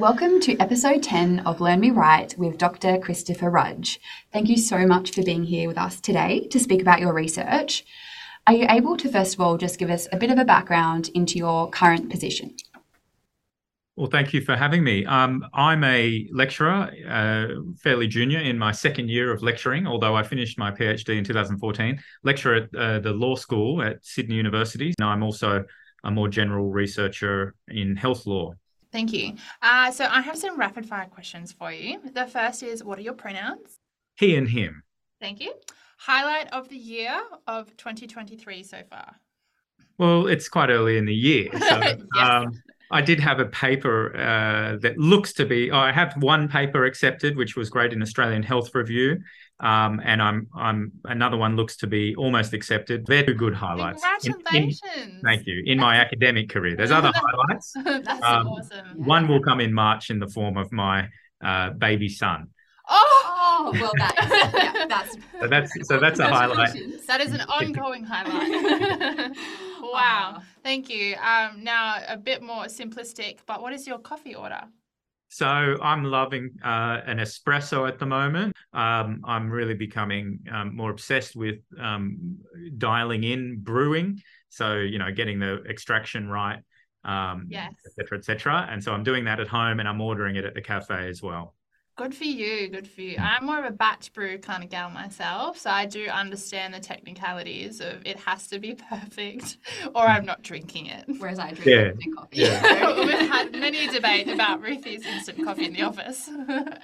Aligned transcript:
Welcome 0.00 0.40
to 0.40 0.56
episode 0.56 1.02
10 1.02 1.40
of 1.40 1.60
Learn 1.60 1.78
Me 1.78 1.90
Right 1.90 2.34
with 2.38 2.56
Dr. 2.56 2.96
Christopher 2.96 3.50
Rudge. 3.50 4.00
Thank 4.32 4.48
you 4.48 4.56
so 4.56 4.86
much 4.86 5.10
for 5.10 5.22
being 5.22 5.44
here 5.44 5.68
with 5.68 5.76
us 5.76 6.00
today 6.00 6.48
to 6.52 6.58
speak 6.58 6.80
about 6.80 7.00
your 7.00 7.12
research. 7.12 7.84
Are 8.46 8.54
you 8.54 8.64
able 8.70 8.96
to, 8.96 9.10
first 9.10 9.34
of 9.34 9.42
all, 9.42 9.58
just 9.58 9.78
give 9.78 9.90
us 9.90 10.08
a 10.10 10.16
bit 10.16 10.30
of 10.30 10.38
a 10.38 10.44
background 10.46 11.10
into 11.14 11.36
your 11.36 11.68
current 11.68 12.08
position? 12.08 12.56
Well, 13.94 14.08
thank 14.08 14.32
you 14.32 14.40
for 14.40 14.56
having 14.56 14.82
me. 14.82 15.04
Um, 15.04 15.44
I'm 15.52 15.84
a 15.84 16.26
lecturer, 16.32 16.90
uh, 17.06 17.60
fairly 17.82 18.08
junior 18.08 18.38
in 18.38 18.56
my 18.56 18.72
second 18.72 19.10
year 19.10 19.30
of 19.30 19.42
lecturing, 19.42 19.86
although 19.86 20.16
I 20.16 20.22
finished 20.22 20.58
my 20.58 20.70
PhD 20.70 21.18
in 21.18 21.24
2014. 21.24 22.00
Lecturer 22.24 22.54
at 22.54 22.74
uh, 22.74 22.98
the 23.00 23.12
law 23.12 23.34
school 23.34 23.82
at 23.82 24.02
Sydney 24.02 24.36
University. 24.36 24.94
And 24.98 25.06
I'm 25.06 25.22
also 25.22 25.66
a 26.04 26.10
more 26.10 26.28
general 26.28 26.70
researcher 26.70 27.54
in 27.68 27.96
health 27.96 28.26
law. 28.26 28.54
Thank 28.92 29.12
you. 29.12 29.34
Uh, 29.62 29.90
so 29.90 30.06
I 30.06 30.20
have 30.20 30.36
some 30.36 30.58
rapid 30.58 30.86
fire 30.86 31.06
questions 31.06 31.52
for 31.52 31.72
you. 31.72 32.00
The 32.12 32.26
first 32.26 32.62
is 32.62 32.82
what 32.82 32.98
are 32.98 33.02
your 33.02 33.14
pronouns? 33.14 33.78
He 34.16 34.36
and 34.36 34.48
him. 34.48 34.82
Thank 35.20 35.40
you. 35.40 35.52
Highlight 35.98 36.52
of 36.52 36.68
the 36.68 36.76
year 36.76 37.20
of 37.46 37.76
2023 37.76 38.62
so 38.62 38.82
far? 38.88 39.14
Well, 39.98 40.26
it's 40.28 40.48
quite 40.48 40.70
early 40.70 40.96
in 40.96 41.04
the 41.04 41.14
year. 41.14 41.50
So, 41.52 41.58
yes. 41.60 41.98
um, 42.16 42.62
I 42.90 43.02
did 43.02 43.20
have 43.20 43.38
a 43.38 43.44
paper 43.44 44.16
uh, 44.16 44.76
that 44.80 44.98
looks 44.98 45.32
to 45.34 45.46
be. 45.46 45.70
Oh, 45.70 45.78
I 45.78 45.92
have 45.92 46.14
one 46.20 46.48
paper 46.48 46.84
accepted, 46.84 47.36
which 47.36 47.56
was 47.56 47.70
great 47.70 47.92
in 47.92 48.02
Australian 48.02 48.42
Health 48.42 48.74
Review, 48.74 49.18
um, 49.60 50.00
and 50.04 50.20
I'm 50.20 50.48
I'm 50.56 50.92
another 51.04 51.36
one 51.36 51.54
looks 51.54 51.76
to 51.78 51.86
be 51.86 52.16
almost 52.16 52.52
accepted. 52.52 53.06
They're 53.06 53.24
two 53.24 53.34
good 53.34 53.54
highlights. 53.54 54.02
Congratulations! 54.24 54.80
In, 54.96 55.02
in, 55.02 55.20
thank 55.22 55.46
you. 55.46 55.62
In 55.66 55.78
my 55.78 55.96
academic 55.96 56.48
career, 56.48 56.74
there's 56.76 56.90
other 56.90 57.12
highlights. 57.14 57.72
That's 57.84 58.24
um, 58.24 58.48
awesome. 58.48 59.04
One 59.04 59.28
will 59.28 59.42
come 59.42 59.60
in 59.60 59.72
March 59.72 60.10
in 60.10 60.18
the 60.18 60.28
form 60.28 60.56
of 60.56 60.72
my 60.72 61.08
uh, 61.44 61.70
baby 61.70 62.08
son. 62.08 62.48
Oh, 62.92 63.70
oh 63.72 63.72
well, 63.80 63.92
that 63.98 64.14
is, 64.24 64.30
yeah, 64.30 64.86
that's 64.88 65.12
so 65.40 65.46
that's 65.46 65.88
so 65.88 66.00
that's 66.00 66.18
a 66.18 66.26
highlight. 66.26 66.76
That 67.06 67.20
is 67.20 67.32
an 67.32 67.40
ongoing 67.48 68.02
highlight. 68.04 69.36
wow, 69.80 70.38
oh. 70.38 70.42
Thank 70.62 70.88
you. 70.88 71.16
Um, 71.16 71.62
now 71.64 71.96
a 72.08 72.16
bit 72.16 72.42
more 72.42 72.64
simplistic, 72.64 73.38
but 73.46 73.62
what 73.62 73.72
is 73.72 73.86
your 73.86 73.98
coffee 73.98 74.34
order? 74.34 74.62
So 75.28 75.46
I'm 75.46 76.02
loving 76.04 76.50
uh, 76.64 77.00
an 77.06 77.18
espresso 77.18 77.86
at 77.86 78.00
the 78.00 78.06
moment. 78.06 78.56
Um, 78.72 79.20
I'm 79.24 79.48
really 79.48 79.74
becoming 79.74 80.40
um, 80.50 80.74
more 80.74 80.90
obsessed 80.90 81.36
with 81.36 81.60
um, 81.78 82.38
dialing 82.78 83.22
in 83.22 83.60
brewing. 83.60 84.20
So 84.48 84.78
you 84.78 84.98
know, 84.98 85.12
getting 85.12 85.38
the 85.38 85.62
extraction 85.68 86.28
right, 86.28 86.58
um, 87.04 87.46
yes, 87.48 87.72
etc., 87.86 88.18
etc. 88.18 88.68
And 88.70 88.82
so 88.82 88.92
I'm 88.92 89.04
doing 89.04 89.24
that 89.26 89.38
at 89.38 89.46
home, 89.46 89.78
and 89.78 89.88
I'm 89.88 90.00
ordering 90.00 90.34
it 90.34 90.44
at 90.44 90.54
the 90.54 90.62
cafe 90.62 91.08
as 91.08 91.22
well. 91.22 91.54
Good 92.00 92.14
for 92.14 92.24
you. 92.24 92.68
Good 92.68 92.88
for 92.88 93.02
you. 93.02 93.18
I'm 93.18 93.44
more 93.44 93.58
of 93.58 93.66
a 93.66 93.70
batch 93.70 94.14
brew 94.14 94.38
kind 94.38 94.64
of 94.64 94.70
gal 94.70 94.88
myself, 94.88 95.58
so 95.58 95.68
I 95.68 95.84
do 95.84 96.06
understand 96.06 96.72
the 96.72 96.80
technicalities 96.80 97.82
of 97.82 98.06
it 98.06 98.18
has 98.20 98.48
to 98.48 98.58
be 98.58 98.74
perfect, 98.90 99.58
or 99.94 100.08
I'm 100.08 100.24
not 100.24 100.40
drinking 100.40 100.86
it. 100.86 101.04
Whereas 101.18 101.38
I 101.38 101.52
drink 101.52 101.66
yeah. 101.66 101.90
instant 101.90 102.16
coffee. 102.16 102.36
Yeah. 102.38 102.96
We've 103.04 103.28
had 103.28 103.52
many 103.52 103.86
a 103.86 103.92
debate 103.92 104.28
about 104.28 104.62
Ruthie's 104.62 105.04
instant 105.04 105.44
coffee 105.44 105.66
in 105.66 105.74
the 105.74 105.82
office. 105.82 106.30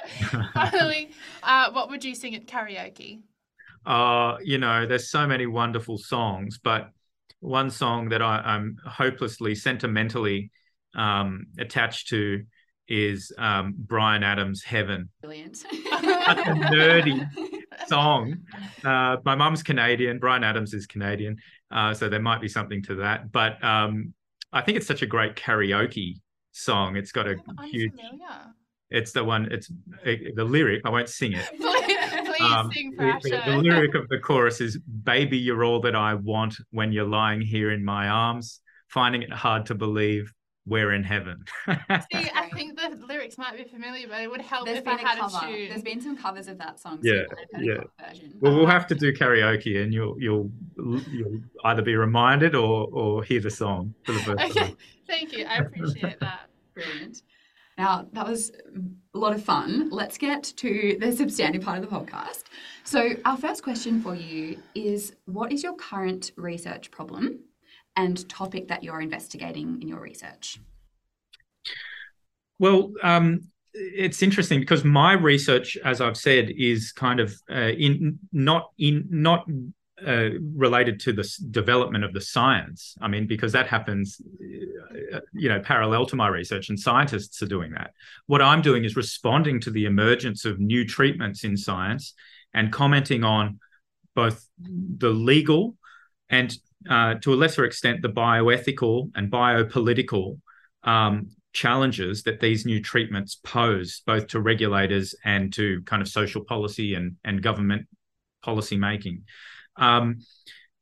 Finally, 0.52 1.12
uh, 1.42 1.70
what 1.72 1.88
would 1.88 2.04
you 2.04 2.14
sing 2.14 2.34
at 2.34 2.46
karaoke? 2.46 3.22
Uh, 3.86 4.36
you 4.44 4.58
know, 4.58 4.84
there's 4.84 5.08
so 5.08 5.26
many 5.26 5.46
wonderful 5.46 5.96
songs, 5.96 6.60
but 6.62 6.90
one 7.40 7.70
song 7.70 8.10
that 8.10 8.20
I, 8.20 8.54
am 8.54 8.76
hopelessly 8.84 9.54
sentimentally 9.54 10.50
um, 10.94 11.46
attached 11.58 12.08
to 12.08 12.42
is 12.88 13.32
um, 13.38 13.74
Bryan 13.76 14.22
Adams' 14.22 14.62
Heaven. 14.62 15.08
Brilliant. 15.20 15.56
Such 15.56 15.72
a 15.72 16.52
nerdy 16.70 17.26
song. 17.88 18.38
Uh, 18.84 19.16
my 19.24 19.34
mum's 19.34 19.62
Canadian. 19.62 20.18
Bryan 20.18 20.44
Adams 20.44 20.74
is 20.74 20.86
Canadian. 20.86 21.36
Uh, 21.70 21.94
so 21.94 22.08
there 22.08 22.20
might 22.20 22.40
be 22.40 22.48
something 22.48 22.82
to 22.84 22.96
that. 22.96 23.32
But 23.32 23.62
um, 23.64 24.14
I 24.52 24.62
think 24.62 24.76
it's 24.76 24.86
such 24.86 25.02
a 25.02 25.06
great 25.06 25.36
karaoke 25.36 26.20
song. 26.52 26.96
It's 26.96 27.12
got 27.12 27.26
a 27.26 27.36
I'm 27.58 27.68
huge. 27.68 27.92
Familiar. 27.92 28.54
It's 28.88 29.12
the 29.12 29.24
one. 29.24 29.48
It's 29.50 29.70
the 30.04 30.44
lyric. 30.44 30.82
I 30.84 30.90
won't 30.90 31.08
sing 31.08 31.32
it. 31.32 31.48
please, 32.38 32.52
um, 32.52 32.70
sing 32.72 32.94
for 32.96 33.18
the, 33.22 33.42
the 33.46 33.56
lyric 33.56 33.94
of 33.94 34.08
the 34.08 34.18
chorus 34.18 34.60
is 34.60 34.78
"Baby, 34.78 35.38
you're 35.38 35.64
all 35.64 35.80
that 35.80 35.96
I 35.96 36.14
want 36.14 36.54
when 36.70 36.92
you're 36.92 37.06
lying 37.06 37.40
here 37.40 37.72
in 37.72 37.84
my 37.84 38.08
arms, 38.08 38.60
finding 38.88 39.22
it 39.22 39.32
hard 39.32 39.66
to 39.66 39.74
believe 39.74 40.32
we're 40.66 40.92
in 40.92 41.04
heaven. 41.04 41.44
See, 41.68 42.30
I 42.34 42.50
think 42.54 42.78
the 42.78 42.98
lyrics 43.06 43.38
might 43.38 43.56
be 43.56 43.64
familiar, 43.64 44.08
but 44.08 44.20
it 44.20 44.30
would 44.30 44.40
help 44.40 44.66
There's 44.66 44.78
if 44.78 44.88
I 44.88 44.96
had 44.96 45.18
a, 45.18 45.20
cover. 45.22 45.38
a 45.42 45.48
tune. 45.48 45.68
There's 45.68 45.82
been 45.82 46.00
some 46.00 46.16
covers 46.16 46.48
of 46.48 46.58
that 46.58 46.80
song. 46.80 46.98
So 47.02 47.12
yeah, 47.12 47.22
yeah. 47.60 47.74
Well, 48.40 48.56
we'll 48.56 48.66
have 48.66 48.86
to 48.88 48.94
um, 48.94 48.98
do 48.98 49.12
karaoke, 49.12 49.82
and 49.82 49.94
you'll 49.94 50.20
you'll 50.20 50.50
you'll 50.76 51.40
either 51.64 51.82
be 51.82 51.94
reminded 51.94 52.54
or 52.54 52.88
or 52.92 53.22
hear 53.22 53.40
the 53.40 53.50
song 53.50 53.94
for 54.04 54.12
the 54.12 54.18
first 54.20 54.40
okay. 54.40 54.60
time. 54.60 54.76
Thank 55.06 55.32
you. 55.36 55.44
I 55.44 55.58
appreciate 55.58 56.20
that. 56.20 56.48
Brilliant. 56.74 57.22
Now, 57.78 58.06
that 58.12 58.26
was 58.26 58.52
a 59.14 59.18
lot 59.18 59.34
of 59.34 59.44
fun. 59.44 59.90
Let's 59.90 60.16
get 60.16 60.42
to 60.56 60.96
the 60.98 61.12
substantive 61.12 61.62
part 61.62 61.82
of 61.82 61.88
the 61.88 61.94
podcast. 61.94 62.44
So, 62.84 63.10
our 63.26 63.36
first 63.36 63.62
question 63.62 64.00
for 64.00 64.14
you 64.14 64.58
is 64.74 65.14
What 65.26 65.52
is 65.52 65.62
your 65.62 65.74
current 65.74 66.32
research 66.36 66.90
problem? 66.90 67.40
And 67.96 68.28
topic 68.28 68.68
that 68.68 68.82
you're 68.84 69.00
investigating 69.00 69.80
in 69.80 69.88
your 69.88 70.00
research? 70.00 70.60
Well, 72.58 72.92
um, 73.02 73.48
it's 73.74 74.22
interesting 74.22 74.60
because 74.60 74.84
my 74.84 75.12
research, 75.12 75.76
as 75.84 76.00
I've 76.00 76.16
said, 76.16 76.50
is 76.50 76.92
kind 76.92 77.20
of 77.20 77.34
uh, 77.50 77.72
in 77.76 78.18
not 78.32 78.70
in 78.78 79.06
not 79.10 79.46
uh, 80.06 80.30
related 80.54 81.00
to 81.00 81.12
the 81.12 81.26
development 81.50 82.04
of 82.04 82.12
the 82.12 82.20
science. 82.20 82.96
I 83.00 83.08
mean, 83.08 83.26
because 83.26 83.52
that 83.52 83.66
happens, 83.66 84.20
uh, 85.14 85.20
you 85.32 85.48
know, 85.48 85.60
parallel 85.60 86.06
to 86.06 86.16
my 86.16 86.28
research, 86.28 86.68
and 86.68 86.78
scientists 86.78 87.42
are 87.42 87.46
doing 87.46 87.72
that. 87.72 87.92
What 88.26 88.42
I'm 88.42 88.62
doing 88.62 88.84
is 88.84 88.96
responding 88.96 89.60
to 89.60 89.70
the 89.70 89.84
emergence 89.84 90.44
of 90.44 90.58
new 90.58 90.86
treatments 90.86 91.44
in 91.44 91.56
science 91.56 92.14
and 92.54 92.72
commenting 92.72 93.24
on 93.24 93.58
both 94.14 94.48
the 94.58 95.10
legal 95.10 95.76
and 96.30 96.56
uh, 96.88 97.14
to 97.14 97.34
a 97.34 97.36
lesser 97.36 97.64
extent, 97.64 98.02
the 98.02 98.08
bioethical 98.08 99.10
and 99.14 99.30
biopolitical 99.30 100.38
um, 100.84 101.28
challenges 101.52 102.22
that 102.24 102.40
these 102.40 102.66
new 102.66 102.82
treatments 102.82 103.40
pose, 103.42 104.02
both 104.06 104.26
to 104.28 104.40
regulators 104.40 105.14
and 105.24 105.52
to 105.54 105.82
kind 105.82 106.02
of 106.02 106.08
social 106.08 106.44
policy 106.44 106.94
and, 106.94 107.16
and 107.24 107.42
government 107.42 107.86
policy 108.42 108.76
making. 108.76 109.22
Um, 109.76 110.20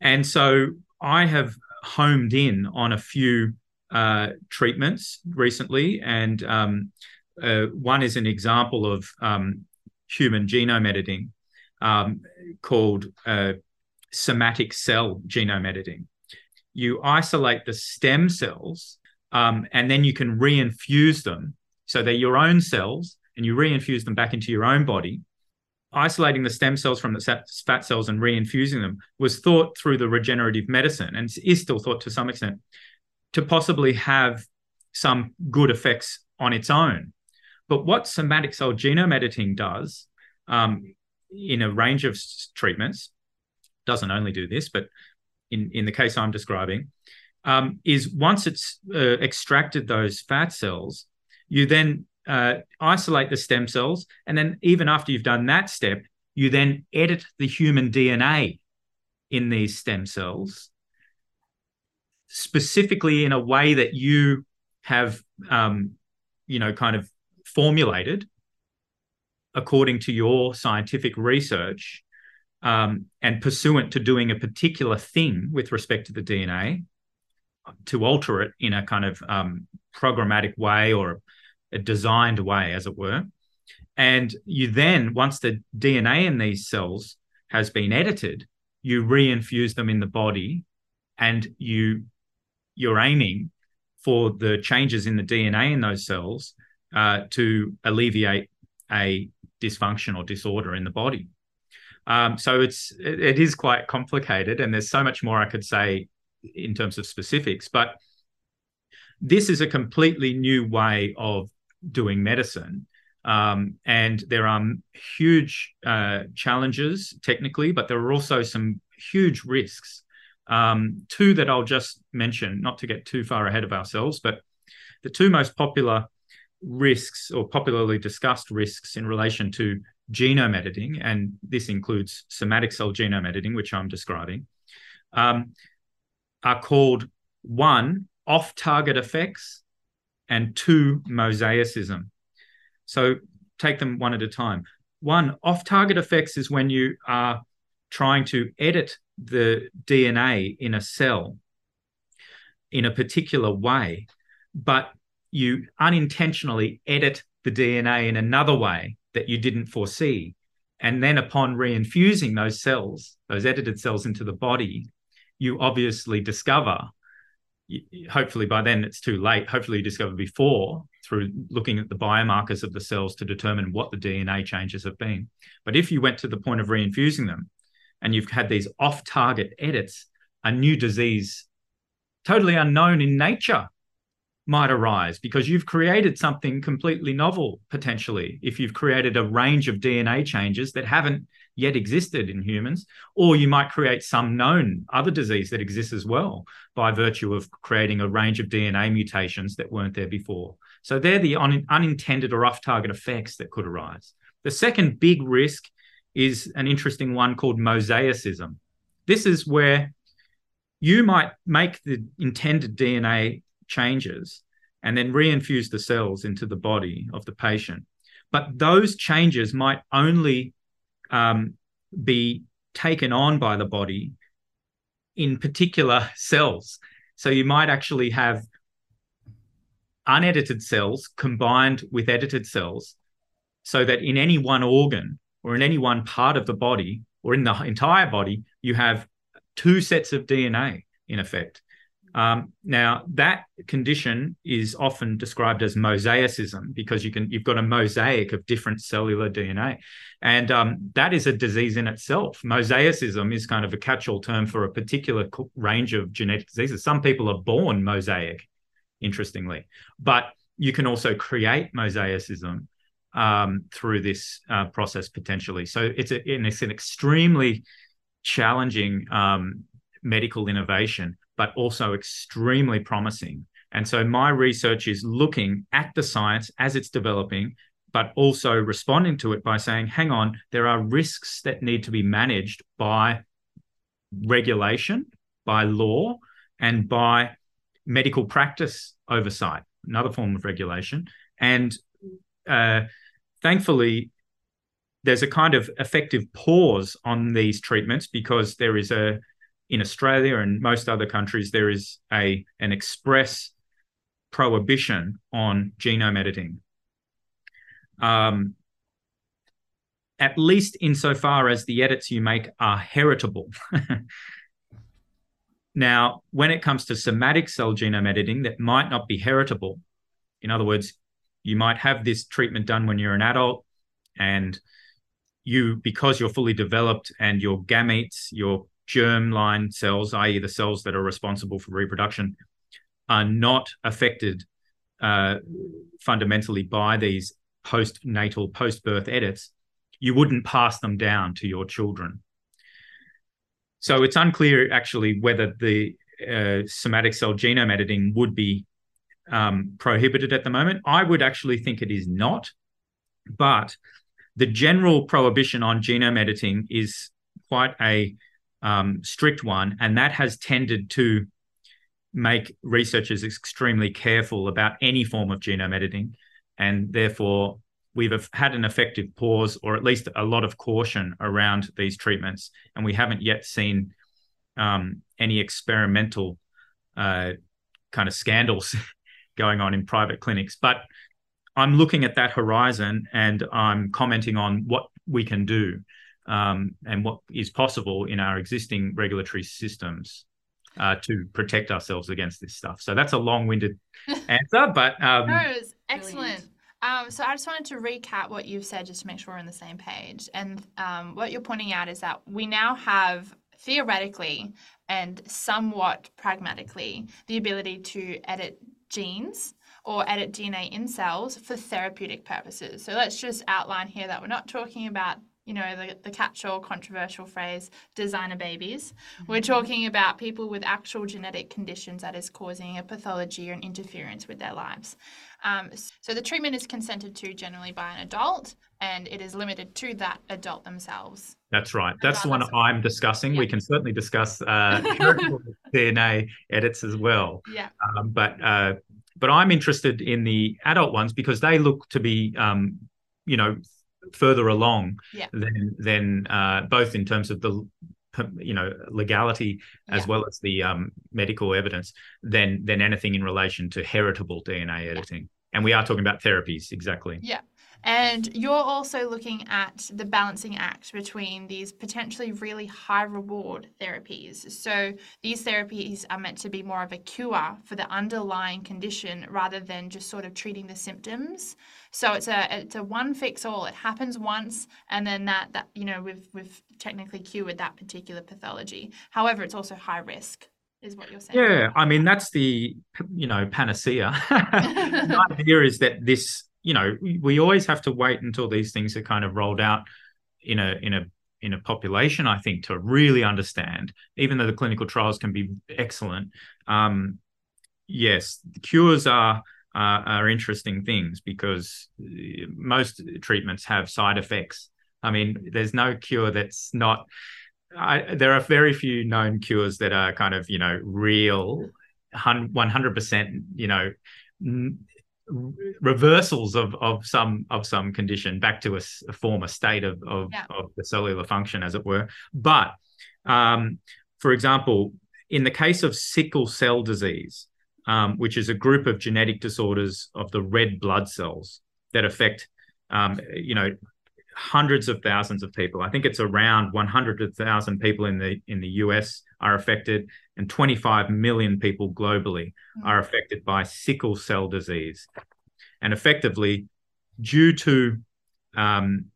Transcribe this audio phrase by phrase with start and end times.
[0.01, 0.69] and so
[1.01, 3.55] I have homed in on a few
[3.91, 6.93] uh, treatments recently, and um,
[7.41, 9.67] uh, one is an example of um,
[10.09, 11.33] human genome editing
[11.81, 12.21] um,
[12.63, 13.53] called uh,
[14.15, 16.07] somatic cell genome editing.
[16.73, 18.99] You isolate the stem cells
[19.33, 21.55] um, and then you can reinfuse them.
[21.87, 25.21] So they're your own cells and you reinfuse them back into your own body.
[25.93, 30.09] Isolating the stem cells from the fat cells and reinfusing them was thought through the
[30.09, 32.61] regenerative medicine and is still thought to some extent
[33.33, 34.45] to possibly have
[34.93, 37.13] some good effects on its own.
[37.69, 40.07] But what somatic cell genome editing does
[40.49, 40.95] um,
[41.31, 42.19] in a range of
[42.55, 43.11] treatments
[43.87, 44.89] doesn't only do this, but
[45.51, 46.91] in, in the case I'm describing,
[47.45, 51.07] um, is once it's uh, extracted those fat cells,
[51.49, 54.07] you then uh, isolate the stem cells.
[54.27, 56.03] And then, even after you've done that step,
[56.35, 58.61] you then edit the human DNA
[59.31, 60.71] in these stem cells,
[62.29, 64.45] specifically in a way that you
[64.83, 65.21] have,
[65.51, 65.93] um,
[66.47, 67.09] you know, kind of
[67.45, 68.27] formulated
[69.55, 72.04] according to your scientific research
[72.65, 76.85] um, and pursuant to doing a particular thing with respect to the DNA,
[77.87, 81.21] to alter it in a kind of um, programmatic way or
[81.71, 83.25] a designed way, as it were.
[83.97, 87.17] And you then, once the DNA in these cells
[87.49, 88.47] has been edited,
[88.83, 90.65] you reinfuse them in the body
[91.19, 92.05] and you
[92.75, 93.51] you're aiming
[94.05, 96.55] for the changes in the DNA in those cells
[96.95, 98.51] uh, to alleviate
[98.91, 99.29] a
[99.61, 101.29] dysfunction or disorder in the body.
[102.07, 105.65] Um, so it's it, it is quite complicated, and there's so much more I could
[105.65, 106.09] say
[106.55, 107.69] in terms of specifics.
[107.69, 107.97] But
[109.21, 111.49] this is a completely new way of
[111.91, 112.87] doing medicine.
[113.25, 114.63] Um, and there are
[115.17, 118.81] huge uh, challenges technically, but there are also some
[119.13, 120.03] huge risks.
[120.47, 124.43] Um, two that I'll just mention, not to get too far ahead of ourselves, but
[125.03, 126.07] the two most popular
[126.61, 129.81] risks or popularly discussed risks in relation to
[130.11, 134.47] genome editing, and this includes somatic cell genome editing, which I'm describing,
[135.13, 135.53] um,
[136.43, 137.09] are called
[137.43, 139.63] one, off target effects,
[140.29, 142.09] and two, mosaicism.
[142.87, 143.17] So
[143.59, 144.65] take them one at a time.
[145.01, 147.43] One, off target effects is when you are
[147.91, 151.37] trying to edit the DNA in a cell
[152.73, 154.07] in a particular way,
[154.55, 154.91] but
[155.31, 160.35] you unintentionally edit the DNA in another way that you didn't foresee.
[160.81, 164.91] And then upon reinfusing those cells, those edited cells into the body,
[165.39, 166.79] you obviously discover,
[168.11, 172.63] hopefully by then it's too late, hopefully you discover before through looking at the biomarkers
[172.63, 175.29] of the cells to determine what the DNA changes have been.
[175.65, 177.49] But if you went to the point of reinfusing them
[178.03, 180.07] and you've had these off target edits,
[180.43, 181.47] a new disease
[182.25, 183.69] totally unknown in nature
[184.47, 189.77] might arise because you've created something completely novel potentially if you've created a range of
[189.77, 191.27] DNA changes that haven't
[191.57, 196.05] yet existed in humans or you might create some known other disease that exists as
[196.05, 196.45] well
[196.75, 200.57] by virtue of creating a range of DNA mutations that weren't there before.
[200.83, 204.13] So they're the un- unintended or off target effects that could arise.
[204.43, 205.65] The second big risk
[206.15, 208.57] is an interesting one called mosaicism.
[209.07, 209.95] This is where
[210.81, 214.43] you might make the intended DNA changes
[214.83, 217.85] and then reinfuse the cells into the body of the patient.
[218.31, 220.53] But those changes might only
[221.11, 221.55] um,
[222.03, 222.43] be
[222.75, 224.13] taken on by the body
[225.17, 226.79] in particular cells.
[227.17, 228.43] So you might actually have
[230.07, 232.97] unedited cells combined with edited cells
[233.63, 237.35] so that in any one organ or in any one part of the body or
[237.35, 239.07] in the entire body, you have
[239.57, 241.63] two sets of DNA in effect.
[242.15, 247.63] Um, now that condition is often described as mosaicism because you can you've got a
[247.63, 249.79] mosaic of different cellular DNA,
[250.23, 252.41] and um, that is a disease in itself.
[252.45, 256.85] Mosaicism is kind of a catch-all term for a particular range of genetic diseases.
[256.85, 258.47] Some people are born mosaic,
[259.01, 259.67] interestingly,
[259.99, 260.27] but
[260.57, 262.69] you can also create mosaicism
[263.15, 265.67] um, through this uh, process potentially.
[265.67, 267.65] So it's a, it's an extremely
[268.23, 269.65] challenging um,
[270.03, 273.47] medical innovation but also extremely promising.
[273.73, 277.55] And so my research is looking at the science as it's developing,
[277.93, 281.91] but also responding to it by saying, hang on, there are risks that need to
[281.91, 283.21] be managed by
[284.27, 285.07] regulation,
[285.45, 286.19] by law,
[286.61, 287.31] and by
[287.85, 291.07] medical practice oversight, another form of regulation.
[291.39, 291.77] And
[292.49, 292.83] uh,
[293.43, 294.11] thankfully,
[295.03, 299.19] there's a kind of effective pause on these treatments because there is a
[299.75, 303.51] in Australia and most other countries, there is a an express
[304.31, 306.61] prohibition on genome editing.
[308.01, 308.55] Um,
[310.19, 313.51] at least insofar as the edits you make are heritable.
[315.75, 319.81] now, when it comes to somatic cell genome editing that might not be heritable,
[320.41, 320.95] in other words,
[321.43, 323.65] you might have this treatment done when you're an adult
[324.17, 324.59] and
[325.45, 330.95] you because you're fully developed and your gametes your germline cells, i.e., the cells that
[330.95, 332.37] are responsible for reproduction,
[333.09, 334.45] are not affected
[335.01, 335.37] uh,
[336.01, 339.51] fundamentally by these postnatal, post-birth edits,
[340.01, 342.23] you wouldn't pass them down to your children.
[343.81, 348.67] So it's unclear actually whether the uh, somatic cell genome editing would be
[349.31, 350.83] um, prohibited at the moment.
[350.87, 352.51] I would actually think it is not,
[353.29, 353.77] but
[354.37, 357.11] the general prohibition on genome editing is
[357.49, 358.15] quite a
[358.65, 361.27] um, strict one, and that has tended to
[362.13, 366.17] make researchers extremely careful about any form of genome editing,
[366.59, 367.59] and therefore
[367.95, 372.51] we've had an effective pause or at least a lot of caution around these treatments,
[372.75, 373.93] and we haven't yet seen
[374.57, 376.39] um, any experimental
[376.97, 377.33] uh,
[377.93, 378.75] kind of scandals
[379.37, 380.57] going on in private clinics.
[380.61, 380.79] But
[381.55, 385.81] I'm looking at that horizon and I'm commenting on what we can do
[386.27, 390.25] um, and what is possible in our existing regulatory systems
[390.79, 392.81] uh, to protect ourselves against this stuff.
[392.81, 393.79] So that's a long-winded
[394.29, 396.49] answer, but um, no, it's excellent.
[396.83, 399.41] Um, so I just wanted to recap what you've said just to make sure we're
[399.41, 400.29] on the same page.
[400.35, 404.53] And um, what you're pointing out is that we now have theoretically
[404.89, 408.59] and somewhat pragmatically the ability to edit
[408.91, 409.55] genes
[409.85, 412.85] or edit DNA in cells for therapeutic purposes.
[412.85, 416.45] So let's just outline here that we're not talking about you know, the, the catch
[416.45, 418.95] all controversial phrase, designer babies.
[419.21, 419.33] Mm-hmm.
[419.33, 423.63] We're talking about people with actual genetic conditions that is causing a pathology or an
[423.63, 424.97] interference with their lives.
[425.45, 425.71] Um,
[426.01, 429.95] so the treatment is consented to generally by an adult and it is limited to
[429.95, 431.37] that adult themselves.
[431.51, 431.95] That's right.
[432.03, 433.35] That's the one I'm discussing.
[433.35, 433.41] Yeah.
[433.41, 434.81] We can certainly discuss uh,
[435.75, 437.43] DNA edits as well.
[437.53, 437.69] Yeah.
[437.97, 438.75] Um, but uh,
[439.17, 442.79] but I'm interested in the adult ones because they look to be, um,
[443.27, 443.57] you know,
[444.13, 445.27] further along yeah.
[445.33, 447.67] than than uh, both in terms of the
[448.37, 450.07] you know legality as yeah.
[450.07, 451.93] well as the um, medical evidence
[452.23, 455.23] than than anything in relation to heritable DNA editing.
[455.23, 455.29] Yeah.
[455.55, 457.21] And we are talking about therapies, exactly.
[457.23, 457.41] Yeah.
[457.85, 464.51] And you're also looking at the balancing act between these potentially really high reward therapies.
[464.51, 469.27] So these therapies are meant to be more of a cure for the underlying condition
[469.29, 471.57] rather than just sort of treating the symptoms.
[471.91, 473.67] So it's a it's a one fix all.
[473.67, 478.23] It happens once and then that that you know we've we've technically cured that particular
[478.23, 478.93] pathology.
[479.11, 480.49] However, it's also high risk
[480.81, 481.39] is what you're saying.
[481.39, 482.75] Yeah, I mean that's the
[483.15, 484.15] you know panacea.
[484.31, 488.97] the idea is that this you know, we always have to wait until these things
[488.97, 489.83] are kind of rolled out
[490.43, 491.05] in a in a
[491.43, 495.51] in a population, I think, to really understand, even though the clinical trials can be
[495.69, 496.31] excellent.
[496.67, 497.19] Um,
[497.87, 499.43] yes, cures are
[499.75, 504.71] uh, are interesting things because uh, most treatments have side effects.
[505.03, 507.07] I mean, there's no cure that's not.
[507.77, 511.69] I, there are very few known cures that are kind of you know real,
[512.25, 513.93] one hundred percent you know
[515.81, 520.29] reversals of of some of some condition back to a, a former state of of,
[520.33, 520.45] yeah.
[520.51, 522.09] of, the cellular function, as it were.
[522.33, 522.75] But
[523.25, 523.79] um,
[524.19, 524.93] for example,
[525.31, 527.47] in the case of sickle cell disease,
[527.87, 531.61] um, which is a group of genetic disorders of the red blood cells
[531.93, 532.49] that affect,
[532.91, 533.71] um, you know,
[534.37, 535.81] hundreds of thousands of people.
[535.81, 541.11] I think it's around 100,000 people in the in the US are affected, and 25
[541.11, 542.87] million people globally mm-hmm.
[542.87, 545.07] are affected by sickle cell disease.
[545.81, 546.69] And effectively,
[547.21, 547.99] due to
[548.57, 549.07] um,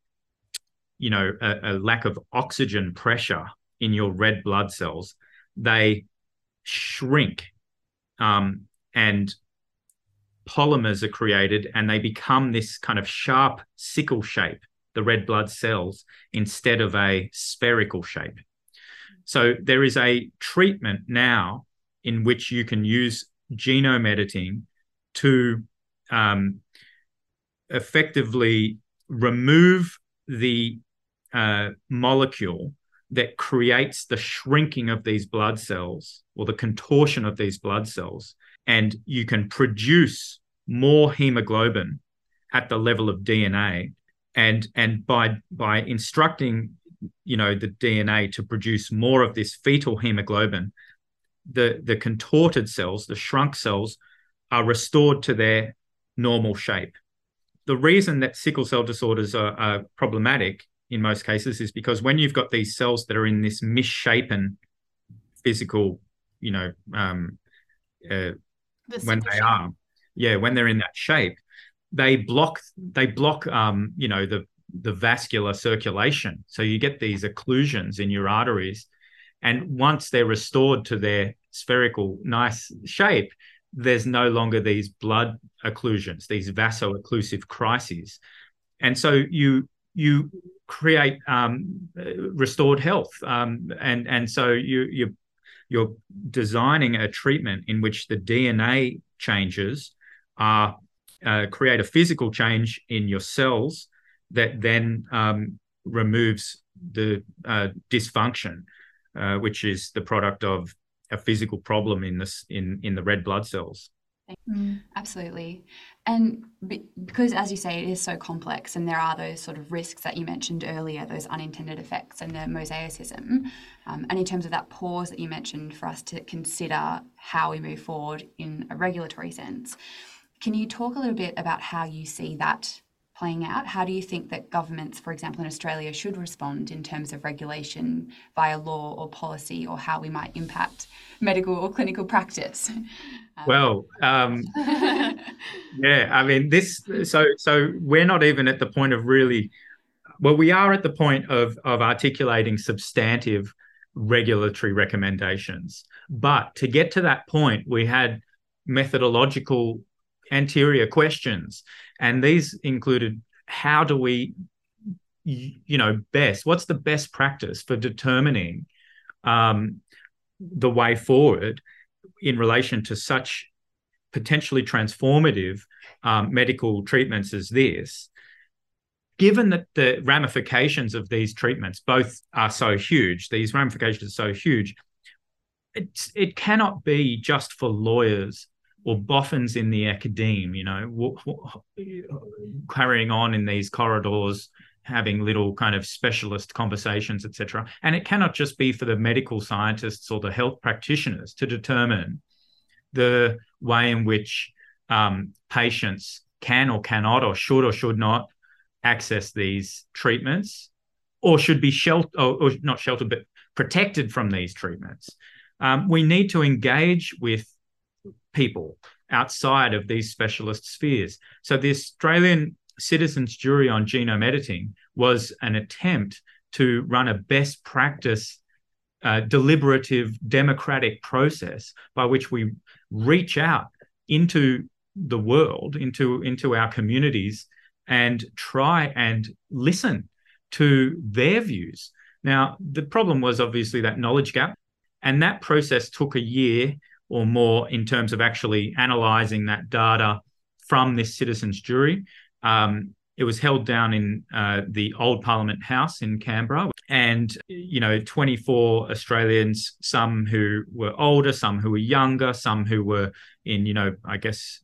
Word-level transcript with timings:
you 0.98 1.10
know 1.10 1.32
a, 1.40 1.56
a 1.62 1.72
lack 1.78 2.04
of 2.04 2.18
oxygen 2.32 2.94
pressure 2.94 3.46
in 3.80 3.92
your 3.92 4.10
red 4.10 4.42
blood 4.44 4.72
cells, 4.72 5.14
they 5.56 6.04
shrink 6.62 7.46
um, 8.18 8.62
and 8.94 9.34
polymers 10.48 11.02
are 11.02 11.08
created 11.08 11.68
and 11.75 11.88
they 11.88 11.98
become 11.98 12.52
this 12.52 12.78
kind 12.78 12.98
of 12.98 13.06
sharp 13.06 13.60
sickle 13.76 14.22
shape 14.22 14.60
the 14.94 15.02
red 15.02 15.26
blood 15.26 15.50
cells 15.50 16.04
instead 16.32 16.80
of 16.80 16.94
a 16.94 17.30
spherical 17.32 18.02
shape. 18.02 18.38
So 19.28 19.52
there 19.62 19.85
is 19.85 19.99
a 19.99 20.30
treatment 20.40 21.00
now 21.06 21.66
in 22.02 22.25
which 22.25 22.50
you 22.50 22.64
can 22.64 22.87
use 22.87 23.26
genome 23.52 24.08
editing 24.08 24.66
to 25.16 25.64
um, 26.11 26.61
effectively 27.68 28.78
remove 29.06 29.99
the 30.28 30.78
uh, 31.35 31.70
molecule 31.90 32.73
that 33.11 33.37
creates 33.37 34.06
the 34.06 34.16
shrinking 34.16 34.88
of 34.88 35.04
these 35.04 35.26
blood 35.26 35.61
cells 35.61 36.23
or 36.35 36.47
the 36.47 36.54
contortion 36.54 37.26
of 37.26 37.37
these 37.37 37.58
blood 37.58 37.87
cells. 37.87 38.35
And 38.66 38.97
you 39.04 39.26
can 39.26 39.50
produce 39.50 40.40
more 40.66 41.12
hemoglobin 41.12 42.00
at 42.54 42.70
the 42.70 42.78
level 42.78 43.11
of 43.11 43.20
DNA 43.20 43.92
and 44.35 44.66
and 44.75 45.06
by 45.06 45.37
by 45.50 45.82
instructing 45.82 46.77
you 47.24 47.36
know 47.36 47.54
the 47.54 47.68
DNA 47.68 48.32
to 48.32 48.42
produce 48.42 48.90
more 48.90 49.22
of 49.22 49.34
this 49.34 49.54
fetal 49.54 49.96
hemoglobin, 49.96 50.72
the 51.50 51.80
the 51.82 51.96
contorted 51.96 52.68
cells, 52.68 53.06
the 53.06 53.14
shrunk 53.14 53.54
cells, 53.54 53.96
are 54.50 54.64
restored 54.64 55.22
to 55.24 55.34
their 55.34 55.76
normal 56.16 56.54
shape. 56.54 56.94
The 57.66 57.76
reason 57.76 58.20
that 58.20 58.36
sickle 58.36 58.64
cell 58.64 58.82
disorders 58.82 59.34
are, 59.34 59.52
are 59.52 59.84
problematic 59.96 60.64
in 60.90 61.02
most 61.02 61.24
cases 61.24 61.60
is 61.60 61.70
because 61.70 62.02
when 62.02 62.18
you've 62.18 62.32
got 62.32 62.50
these 62.50 62.76
cells 62.76 63.06
that 63.06 63.16
are 63.16 63.26
in 63.26 63.42
this 63.42 63.62
misshapen 63.62 64.56
physical, 65.44 66.00
you 66.40 66.50
know, 66.50 66.72
um, 66.94 67.38
uh, 68.06 68.32
the 68.88 69.00
when 69.04 69.20
they 69.20 69.36
shape. 69.36 69.44
are, 69.44 69.68
yeah, 70.14 70.36
when 70.36 70.54
they're 70.54 70.68
in 70.68 70.78
that 70.78 70.94
shape, 70.94 71.36
they 71.92 72.16
block 72.16 72.60
they 72.76 73.06
block 73.06 73.46
um, 73.46 73.92
you 73.96 74.08
know 74.08 74.26
the 74.26 74.44
the 74.80 74.92
vascular 74.92 75.54
circulation. 75.54 76.44
So 76.46 76.62
you 76.62 76.78
get 76.78 77.00
these 77.00 77.25
occlusions 77.25 78.00
in 78.00 78.10
your 78.10 78.28
arteries, 78.28 78.87
and 79.42 79.78
once 79.78 80.10
they're 80.10 80.26
restored 80.26 80.84
to 80.87 80.98
their 80.98 81.34
spherical 81.50 82.18
nice 82.22 82.70
shape, 82.84 83.32
there's 83.72 84.06
no 84.06 84.28
longer 84.28 84.60
these 84.60 84.88
blood 84.88 85.38
occlusions, 85.64 86.26
these 86.26 86.48
vaso-occlusive 86.48 87.46
crises, 87.46 88.18
and 88.80 88.96
so 88.96 89.12
you 89.12 89.68
you 89.94 90.30
create 90.66 91.18
um, 91.26 91.88
restored 91.94 92.80
health, 92.80 93.10
um, 93.22 93.72
and 93.80 94.08
and 94.08 94.30
so 94.30 94.52
you 94.52 94.82
you 94.82 95.16
you're 95.68 95.94
designing 96.30 96.96
a 96.96 97.08
treatment 97.08 97.64
in 97.68 97.80
which 97.80 98.06
the 98.06 98.16
DNA 98.16 99.00
changes 99.18 99.92
are 100.37 100.76
uh, 101.25 101.46
create 101.50 101.80
a 101.80 101.84
physical 101.84 102.30
change 102.30 102.80
in 102.88 103.08
your 103.08 103.20
cells 103.20 103.88
that 104.32 104.61
then 104.61 105.04
um, 105.12 105.58
removes 105.85 106.62
the 106.92 107.23
uh, 107.44 107.68
dysfunction, 107.90 108.64
uh, 109.18 109.37
which 109.37 109.64
is 109.64 109.90
the 109.94 110.00
product 110.00 110.44
of 110.44 110.75
a 111.11 111.18
physical 111.18 111.58
problem 111.58 112.04
in 112.04 112.18
this 112.18 112.44
in 112.50 112.80
in 112.82 112.94
the 112.94 113.02
red 113.02 113.25
blood 113.25 113.47
cells. 113.47 113.90
Mm, 114.49 114.82
absolutely. 114.94 115.64
And 116.06 116.44
because, 117.06 117.32
as 117.32 117.50
you 117.50 117.56
say, 117.56 117.82
it 117.82 117.88
is 117.88 118.00
so 118.00 118.16
complex 118.16 118.76
and 118.76 118.87
there 118.87 118.99
are 118.99 119.16
those 119.16 119.40
sort 119.40 119.56
of 119.56 119.73
risks 119.73 120.02
that 120.02 120.16
you 120.16 120.26
mentioned 120.26 120.64
earlier, 120.66 121.06
those 121.06 121.26
unintended 121.26 121.78
effects 121.78 122.20
and 122.20 122.32
the 122.32 122.40
mosaicism. 122.40 123.47
Um, 123.87 124.06
and 124.11 124.18
in 124.18 124.25
terms 124.25 124.44
of 124.44 124.50
that 124.50 124.68
pause 124.68 125.11
that 125.11 125.18
you 125.18 125.28
mentioned 125.28 125.75
for 125.75 125.87
us 125.87 126.02
to 126.04 126.20
consider 126.20 127.00
how 127.16 127.50
we 127.50 127.61
move 127.61 127.80
forward 127.80 128.26
in 128.38 128.66
a 128.70 128.76
regulatory 128.76 129.30
sense, 129.30 129.76
can 130.40 130.54
you 130.54 130.66
talk 130.66 130.97
a 130.97 130.99
little 130.99 131.14
bit 131.14 131.35
about 131.37 131.61
how 131.61 131.85
you 131.85 132.04
see 132.04 132.37
that 132.37 132.80
playing 133.18 133.44
out? 133.44 133.66
How 133.66 133.84
do 133.84 133.92
you 133.92 134.02
think 134.02 134.30
that 134.30 134.48
governments, 134.50 135.00
for 135.00 135.12
example, 135.12 135.40
in 135.40 135.46
Australia, 135.46 135.92
should 135.92 136.16
respond 136.16 136.70
in 136.70 136.82
terms 136.82 137.12
of 137.12 137.25
regulation 137.25 138.12
via 138.37 138.58
law 138.58 138.94
or 138.94 139.08
policy, 139.08 139.66
or 139.66 139.76
how 139.76 140.00
we 140.00 140.08
might 140.08 140.37
impact 140.37 140.87
medical 141.20 141.54
or 141.54 141.70
clinical 141.70 142.04
practice? 142.04 142.70
Well, 143.46 143.87
um, 144.02 144.44
yeah, 144.56 146.08
I 146.10 146.22
mean, 146.25 146.48
this. 146.48 146.82
So, 147.04 147.25
so 147.37 147.72
we're 147.80 148.04
not 148.04 148.22
even 148.22 148.46
at 148.46 148.58
the 148.58 148.66
point 148.66 148.92
of 148.92 149.04
really. 149.04 149.50
Well, 150.20 150.37
we 150.37 150.50
are 150.50 150.72
at 150.72 150.82
the 150.82 150.90
point 150.90 151.30
of 151.30 151.58
of 151.64 151.82
articulating 151.82 152.56
substantive 152.56 153.52
regulatory 153.94 154.72
recommendations, 154.72 155.84
but 156.08 156.54
to 156.56 156.68
get 156.68 156.92
to 156.92 157.00
that 157.02 157.26
point, 157.28 157.66
we 157.66 157.87
had 157.87 158.20
methodological 158.66 159.80
anterior 160.30 160.87
questions, 160.87 161.62
and 162.00 162.23
these 162.23 162.58
included 162.62 163.20
how 163.47 163.85
do 163.85 163.97
we, 163.97 164.35
you 165.25 165.78
know, 165.78 166.00
best? 166.12 166.44
What's 166.44 166.66
the 166.66 166.75
best 166.75 167.12
practice 167.12 167.62
for 167.62 167.76
determining 167.76 168.66
um, 169.25 169.80
the 170.40 170.70
way 170.70 170.94
forward? 170.94 171.62
in 172.23 172.38
relation 172.38 172.82
to 172.85 172.97
such 172.97 173.50
potentially 174.12 174.62
transformative 174.62 175.61
um, 176.02 176.32
medical 176.32 176.82
treatments 176.85 177.32
as 177.32 177.49
this, 177.49 178.08
given 179.18 179.50
that 179.50 179.66
the 179.75 180.00
ramifications 180.04 180.94
of 180.94 181.08
these 181.08 181.35
treatments 181.35 181.80
both 181.80 182.20
are 182.32 182.50
so 182.50 182.76
huge, 182.76 183.28
these 183.28 183.54
ramifications 183.54 184.12
are 184.12 184.32
so 184.32 184.32
huge, 184.32 184.75
it's, 185.75 186.11
it 186.14 186.37
cannot 186.37 186.85
be 186.85 187.20
just 187.20 187.52
for 187.52 187.68
lawyers 187.68 188.47
or 188.88 188.99
boffins 188.99 189.54
in 189.54 189.68
the 189.68 189.87
academe, 189.87 190.54
you 190.54 190.64
know, 190.64 190.80
w- 190.80 191.14
w- 191.26 192.23
carrying 192.71 193.11
on 193.11 193.35
in 193.35 193.45
these 193.45 193.68
corridors, 193.68 194.49
having 194.80 195.21
little 195.21 195.52
kind 195.52 195.75
of 195.75 195.85
specialist 195.85 196.54
conversations, 196.54 197.26
etc. 197.26 197.68
And 197.83 197.95
it 197.95 198.07
cannot 198.07 198.33
just 198.33 198.57
be 198.57 198.73
for 198.73 198.87
the 198.87 198.97
medical 198.97 199.42
scientists 199.42 200.11
or 200.11 200.21
the 200.21 200.33
health 200.33 200.62
practitioners 200.62 201.35
to 201.35 201.47
determine 201.47 202.23
the 202.95 203.37
way 203.61 203.90
in 203.90 204.07
which 204.07 204.52
um, 204.88 205.35
patients 205.50 206.23
can 206.40 206.71
or 206.71 206.80
cannot 206.80 207.23
or 207.23 207.35
should 207.35 207.66
or 207.66 207.73
should 207.73 207.99
not 207.99 208.28
access 208.83 209.33
these 209.33 209.85
treatments 209.92 210.71
or 211.21 211.38
should 211.38 211.61
be 211.61 211.71
sheltered 211.71 212.18
or, 212.18 212.42
or, 212.42 212.52
not 212.62 212.78
sheltered 212.78 213.11
but 213.11 213.25
protected 213.54 214.11
from 214.11 214.30
these 214.30 214.54
treatments 214.54 215.11
um, 215.61 215.88
we 215.88 216.04
need 216.04 216.30
to 216.30 216.42
engage 216.42 217.14
with 217.21 217.45
people 218.38 218.76
outside 219.11 219.75
of 219.75 219.88
these 219.88 220.12
specialist 220.12 220.64
spheres. 220.73 221.18
So 221.42 221.57
the 221.57 221.71
australian 221.71 222.57
citizens 222.78 223.37
jury 223.37 223.68
on 223.68 223.85
genome 223.85 224.25
editing 224.25 224.76
was 224.95 225.21
an 225.42 225.57
attempt 225.57 226.23
to 226.52 226.83
run 226.87 227.09
a 227.09 227.14
best 227.14 227.64
practice 227.64 228.40
uh, 229.02 229.21
deliberative 229.21 230.09
democratic 230.26 231.02
process 231.02 231.73
by 231.95 232.04
which 232.04 232.30
we 232.30 232.52
reach 232.90 233.37
out 233.38 233.66
into 234.09 234.68
the 234.95 235.18
world 235.18 235.76
into 235.76 236.23
into 236.23 236.57
our 236.57 236.71
communities 236.78 237.47
and 237.87 238.25
try 238.37 238.92
and 239.09 239.28
listen 239.50 240.09
to 240.50 240.97
their 241.18 241.40
views. 241.40 241.90
Now 242.23 242.57
the 242.61 242.87
problem 242.95 243.21
was 243.21 243.40
obviously 243.40 243.80
that 243.83 243.99
knowledge 243.99 244.33
gap 244.33 244.52
and 245.02 245.23
that 245.23 245.40
process 245.40 245.90
took 245.90 246.14
a 246.14 246.28
year 246.38 246.75
or 247.08 247.26
more 247.26 247.68
in 247.68 247.84
terms 247.84 248.12
of 248.12 248.20
actually 248.20 248.74
analyzing 248.78 249.46
that 249.46 249.70
data 249.70 250.20
from 250.66 250.96
this 250.96 251.16
citizens 251.16 251.60
jury 251.60 252.04
um, 252.42 252.94
it 253.18 253.24
was 253.24 253.40
held 253.40 253.66
down 253.66 253.92
in 253.92 254.22
uh, 254.32 254.60
the 254.68 254.94
old 254.96 255.22
Parliament 255.22 255.62
House 255.62 256.02
in 256.02 256.20
Canberra, 256.20 256.70
and 256.88 257.37
you 257.48 257.80
know, 257.80 257.98
24 257.98 258.92
Australians, 258.92 259.76
some 259.83 260.24
who 260.24 260.62
were 260.72 260.94
older, 260.98 261.33
some 261.33 261.59
who 261.59 261.72
were 261.72 261.78
younger, 261.78 262.33
some 262.33 262.64
who 262.64 262.85
were 262.85 263.11
in, 263.44 263.66
you 263.66 263.74
know, 263.74 263.96
I 264.04 264.18
guess 264.18 264.61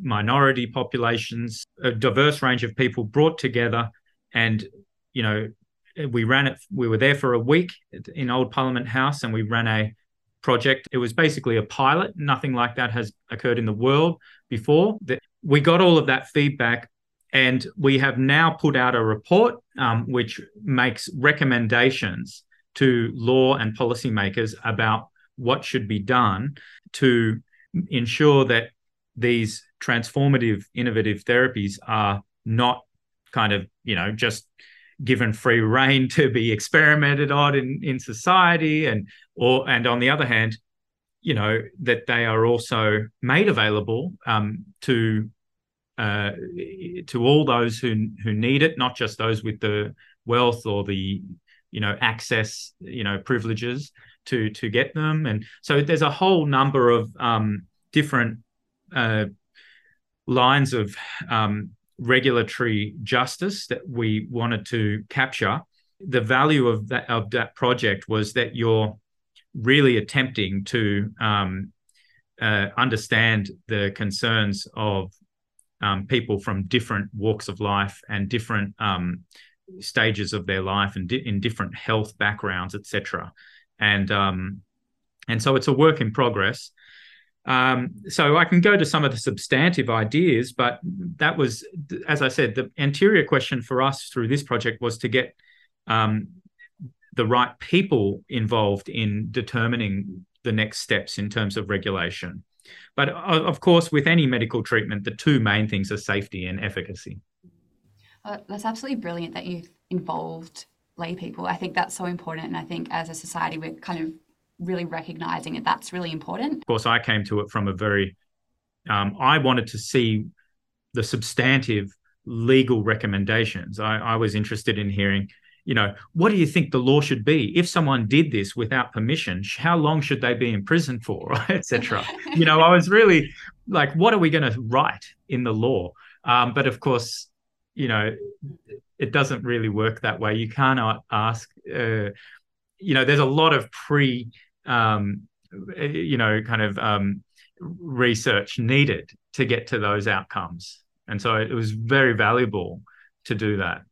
minority 0.00 0.66
populations, 0.66 1.66
a 1.82 1.92
diverse 1.92 2.40
range 2.40 2.64
of 2.64 2.74
people 2.74 3.04
brought 3.04 3.36
together, 3.36 3.90
and 4.32 4.66
you 5.12 5.22
know, 5.22 5.48
we 6.10 6.24
ran 6.24 6.46
it. 6.46 6.58
We 6.74 6.88
were 6.88 6.96
there 6.96 7.14
for 7.14 7.34
a 7.34 7.38
week 7.38 7.70
in 8.14 8.30
Old 8.30 8.50
Parliament 8.50 8.88
House, 8.88 9.24
and 9.24 9.32
we 9.34 9.42
ran 9.42 9.68
a 9.68 9.92
project. 10.44 10.86
It 10.92 10.98
was 10.98 11.12
basically 11.12 11.56
a 11.56 11.62
pilot. 11.62 12.12
Nothing 12.16 12.52
like 12.52 12.76
that 12.76 12.92
has 12.92 13.12
occurred 13.30 13.58
in 13.58 13.64
the 13.64 13.72
world 13.72 14.20
before. 14.48 14.98
We 15.42 15.60
got 15.60 15.80
all 15.80 15.98
of 15.98 16.06
that 16.06 16.28
feedback 16.28 16.88
and 17.32 17.66
we 17.76 17.98
have 17.98 18.18
now 18.18 18.50
put 18.50 18.76
out 18.76 18.94
a 18.94 19.02
report 19.02 19.56
um, 19.78 20.04
which 20.06 20.40
makes 20.62 21.08
recommendations 21.16 22.44
to 22.74 23.10
law 23.14 23.56
and 23.56 23.76
policymakers 23.76 24.54
about 24.62 25.08
what 25.36 25.64
should 25.64 25.88
be 25.88 25.98
done 25.98 26.56
to 26.92 27.40
ensure 27.88 28.44
that 28.44 28.70
these 29.16 29.64
transformative, 29.82 30.64
innovative 30.74 31.24
therapies 31.24 31.78
are 31.86 32.22
not 32.44 32.82
kind 33.32 33.52
of, 33.52 33.66
you 33.82 33.94
know, 33.94 34.12
just 34.12 34.46
given 35.04 35.32
free 35.32 35.60
reign 35.60 36.08
to 36.08 36.30
be 36.30 36.50
experimented 36.50 37.30
on 37.30 37.54
in, 37.54 37.80
in 37.82 37.98
society 37.98 38.86
and 38.86 39.08
or 39.36 39.68
and 39.68 39.86
on 39.86 39.98
the 39.98 40.10
other 40.10 40.26
hand 40.26 40.56
you 41.24 41.34
know 41.34 41.58
that 41.82 42.06
they 42.06 42.26
are 42.26 42.44
also 42.44 43.06
made 43.22 43.48
available 43.48 44.12
um, 44.26 44.66
to 44.82 45.28
uh, 45.96 46.32
to 47.06 47.24
all 47.24 47.44
those 47.44 47.78
who 47.78 48.08
who 48.22 48.34
need 48.34 48.62
it, 48.62 48.78
not 48.78 48.94
just 48.94 49.18
those 49.18 49.42
with 49.42 49.58
the 49.60 49.94
wealth 50.26 50.66
or 50.66 50.84
the 50.84 51.22
you 51.70 51.80
know 51.80 51.96
access, 52.00 52.72
you 52.78 53.04
know 53.04 53.18
privileges 53.18 53.90
to 54.26 54.50
to 54.50 54.68
get 54.68 54.94
them. 54.94 55.24
And 55.24 55.44
so 55.62 55.80
there's 55.80 56.02
a 56.02 56.10
whole 56.10 56.46
number 56.46 56.90
of 56.90 57.10
um, 57.18 57.66
different 57.90 58.40
uh, 58.94 59.26
lines 60.26 60.74
of 60.74 60.94
um, 61.30 61.70
regulatory 61.98 62.94
justice 63.02 63.66
that 63.68 63.88
we 63.88 64.26
wanted 64.30 64.66
to 64.66 65.04
capture. 65.08 65.62
The 66.00 66.20
value 66.20 66.68
of 66.68 66.88
that 66.88 67.08
of 67.08 67.30
that 67.30 67.54
project 67.54 68.08
was 68.08 68.32
that 68.34 68.56
you're 68.56 68.96
really 69.54 69.96
attempting 69.96 70.64
to 70.64 71.10
um, 71.20 71.72
uh, 72.40 72.68
understand 72.76 73.50
the 73.68 73.92
concerns 73.94 74.66
of 74.74 75.12
um, 75.80 76.06
people 76.06 76.38
from 76.40 76.64
different 76.64 77.10
walks 77.16 77.48
of 77.48 77.60
life 77.60 78.00
and 78.08 78.28
different 78.28 78.74
um, 78.78 79.20
stages 79.80 80.32
of 80.32 80.46
their 80.46 80.62
life 80.62 80.96
and 80.96 81.08
di- 81.08 81.26
in 81.26 81.40
different 81.40 81.74
health 81.76 82.16
backgrounds, 82.18 82.74
etc. 82.74 83.32
And 83.78 84.10
um, 84.10 84.62
and 85.28 85.42
so 85.42 85.56
it's 85.56 85.68
a 85.68 85.72
work 85.72 86.00
in 86.00 86.12
progress. 86.12 86.70
Um, 87.46 87.94
so 88.08 88.36
I 88.36 88.44
can 88.44 88.60
go 88.60 88.76
to 88.76 88.86
some 88.86 89.04
of 89.04 89.12
the 89.12 89.18
substantive 89.18 89.90
ideas, 89.90 90.52
but 90.52 90.80
that 91.16 91.36
was, 91.36 91.66
as 92.08 92.22
I 92.22 92.28
said, 92.28 92.54
the 92.54 92.70
anterior 92.78 93.24
question 93.24 93.60
for 93.60 93.82
us 93.82 94.04
through 94.04 94.28
this 94.28 94.42
project 94.42 94.80
was 94.80 94.98
to 94.98 95.08
get 95.08 95.34
um, 95.86 96.28
the 97.14 97.26
right 97.26 97.58
people 97.58 98.22
involved 98.28 98.88
in 98.88 99.28
determining 99.30 100.24
the 100.42 100.52
next 100.52 100.80
steps 100.80 101.18
in 101.18 101.28
terms 101.28 101.56
of 101.56 101.68
regulation. 101.68 102.44
But 102.96 103.10
of 103.10 103.60
course, 103.60 103.92
with 103.92 104.06
any 104.06 104.26
medical 104.26 104.62
treatment, 104.62 105.04
the 105.04 105.10
two 105.10 105.38
main 105.40 105.68
things 105.68 105.92
are 105.92 105.98
safety 105.98 106.46
and 106.46 106.64
efficacy. 106.64 107.20
Uh, 108.24 108.38
that's 108.48 108.64
absolutely 108.64 108.96
brilliant 108.96 109.34
that 109.34 109.44
you've 109.44 109.70
involved 109.90 110.66
lay 110.96 111.14
people. 111.14 111.46
I 111.46 111.56
think 111.56 111.74
that's 111.74 111.94
so 111.94 112.06
important. 112.06 112.46
And 112.46 112.56
I 112.56 112.62
think 112.62 112.88
as 112.90 113.10
a 113.10 113.14
society, 113.14 113.58
we're 113.58 113.74
kind 113.74 114.02
of 114.02 114.12
really 114.58 114.84
recognizing 114.84 115.56
it. 115.56 115.64
That's 115.64 115.92
really 115.92 116.12
important. 116.12 116.58
Of 116.58 116.66
course, 116.66 116.86
I 116.86 116.98
came 116.98 117.24
to 117.24 117.40
it 117.40 117.50
from 117.50 117.68
a 117.68 117.72
very, 117.72 118.16
um, 118.88 119.16
I 119.18 119.38
wanted 119.38 119.68
to 119.68 119.78
see 119.78 120.26
the 120.92 121.02
substantive 121.02 121.90
legal 122.24 122.82
recommendations. 122.82 123.80
I, 123.80 123.98
I 123.98 124.16
was 124.16 124.34
interested 124.34 124.78
in 124.78 124.88
hearing 124.88 125.28
you 125.64 125.74
know, 125.74 125.94
what 126.12 126.30
do 126.30 126.36
you 126.36 126.46
think 126.46 126.70
the 126.70 126.78
law 126.78 127.00
should 127.00 127.24
be? 127.24 127.56
If 127.56 127.68
someone 127.68 128.06
did 128.06 128.30
this 128.30 128.54
without 128.54 128.92
permission, 128.92 129.42
how 129.56 129.76
long 129.76 130.00
should 130.00 130.20
they 130.20 130.34
be 130.34 130.52
in 130.52 130.64
prison 130.64 131.00
for, 131.00 131.32
etc. 131.48 132.04
you 132.34 132.44
know, 132.44 132.60
I 132.60 132.70
was 132.70 132.88
really 132.88 133.30
like, 133.66 133.94
what 133.94 134.12
are 134.12 134.18
we 134.18 134.30
going 134.30 134.50
to 134.50 134.60
write 134.60 135.04
in 135.28 135.42
the 135.42 135.54
law? 135.54 135.92
Um, 136.24 136.52
but 136.54 136.66
of 136.66 136.80
course, 136.80 137.28
you 137.74 137.88
know, 137.88 138.14
it 138.98 139.10
doesn't 139.10 139.42
really 139.42 139.68
work 139.68 140.02
that 140.02 140.20
way. 140.20 140.34
You 140.34 140.48
cannot 140.48 141.02
ask, 141.10 141.50
uh, 141.74 142.10
you 142.84 142.94
know, 142.94 143.04
there's 143.04 143.18
a 143.18 143.24
lot 143.24 143.54
of 143.54 143.70
pre, 143.70 144.28
um, 144.66 145.22
you 145.76 146.16
know, 146.16 146.42
kind 146.42 146.62
of 146.62 146.78
um, 146.78 147.22
research 147.60 148.58
needed 148.58 149.10
to 149.34 149.44
get 149.44 149.68
to 149.68 149.78
those 149.78 150.06
outcomes. 150.06 150.82
And 151.08 151.20
so 151.20 151.36
it 151.36 151.52
was 151.52 151.70
very 151.72 152.14
valuable 152.14 152.82
to 153.24 153.34
do 153.34 153.56
that. 153.58 153.82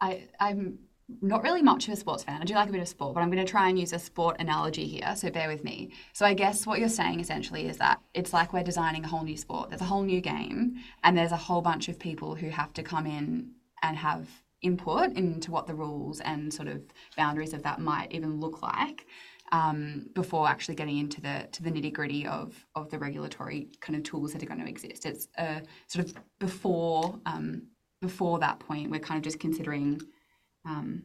I, 0.00 0.28
I'm 0.38 0.78
not 1.20 1.42
really 1.42 1.62
much 1.62 1.86
of 1.86 1.94
a 1.94 1.96
sports 1.96 2.24
fan. 2.24 2.40
I 2.40 2.44
do 2.44 2.54
like 2.54 2.68
a 2.68 2.72
bit 2.72 2.80
of 2.80 2.88
sport, 2.88 3.14
but 3.14 3.20
I'm 3.20 3.30
going 3.30 3.44
to 3.44 3.50
try 3.50 3.68
and 3.68 3.78
use 3.78 3.92
a 3.92 3.98
sport 3.98 4.36
analogy 4.38 4.86
here, 4.86 5.14
so 5.16 5.30
bear 5.30 5.48
with 5.48 5.64
me. 5.64 5.92
So 6.12 6.24
I 6.26 6.34
guess 6.34 6.66
what 6.66 6.78
you're 6.78 6.88
saying 6.88 7.20
essentially 7.20 7.68
is 7.68 7.78
that 7.78 8.00
it's 8.14 8.32
like 8.32 8.52
we're 8.52 8.62
designing 8.62 9.04
a 9.04 9.08
whole 9.08 9.24
new 9.24 9.36
sport. 9.36 9.68
There's 9.68 9.80
a 9.80 9.86
whole 9.86 10.02
new 10.02 10.20
game, 10.20 10.76
and 11.02 11.16
there's 11.16 11.32
a 11.32 11.36
whole 11.36 11.60
bunch 11.62 11.88
of 11.88 11.98
people 11.98 12.34
who 12.34 12.48
have 12.50 12.72
to 12.74 12.82
come 12.82 13.06
in 13.06 13.52
and 13.82 13.96
have 13.96 14.28
input 14.62 15.12
into 15.16 15.50
what 15.50 15.66
the 15.66 15.74
rules 15.74 16.20
and 16.20 16.52
sort 16.52 16.68
of 16.68 16.80
boundaries 17.16 17.52
of 17.52 17.62
that 17.64 17.80
might 17.80 18.10
even 18.12 18.40
look 18.40 18.62
like. 18.62 19.06
Um, 19.50 20.06
before 20.14 20.48
actually 20.48 20.76
getting 20.76 20.96
into 20.96 21.20
the 21.20 21.46
to 21.52 21.62
the 21.62 21.70
nitty 21.70 21.92
gritty 21.92 22.26
of 22.26 22.64
of 22.74 22.88
the 22.90 22.98
regulatory 22.98 23.68
kind 23.82 23.96
of 23.96 24.02
tools 24.02 24.32
that 24.32 24.42
are 24.42 24.46
going 24.46 24.60
to 24.60 24.68
exist, 24.68 25.04
it's 25.04 25.28
uh, 25.36 25.60
sort 25.88 26.06
of 26.06 26.14
before 26.40 27.20
um, 27.26 27.64
before 28.00 28.38
that 28.38 28.60
point. 28.60 28.90
We're 28.90 29.00
kind 29.00 29.18
of 29.18 29.24
just 29.24 29.38
considering 29.40 30.00
um, 30.64 31.02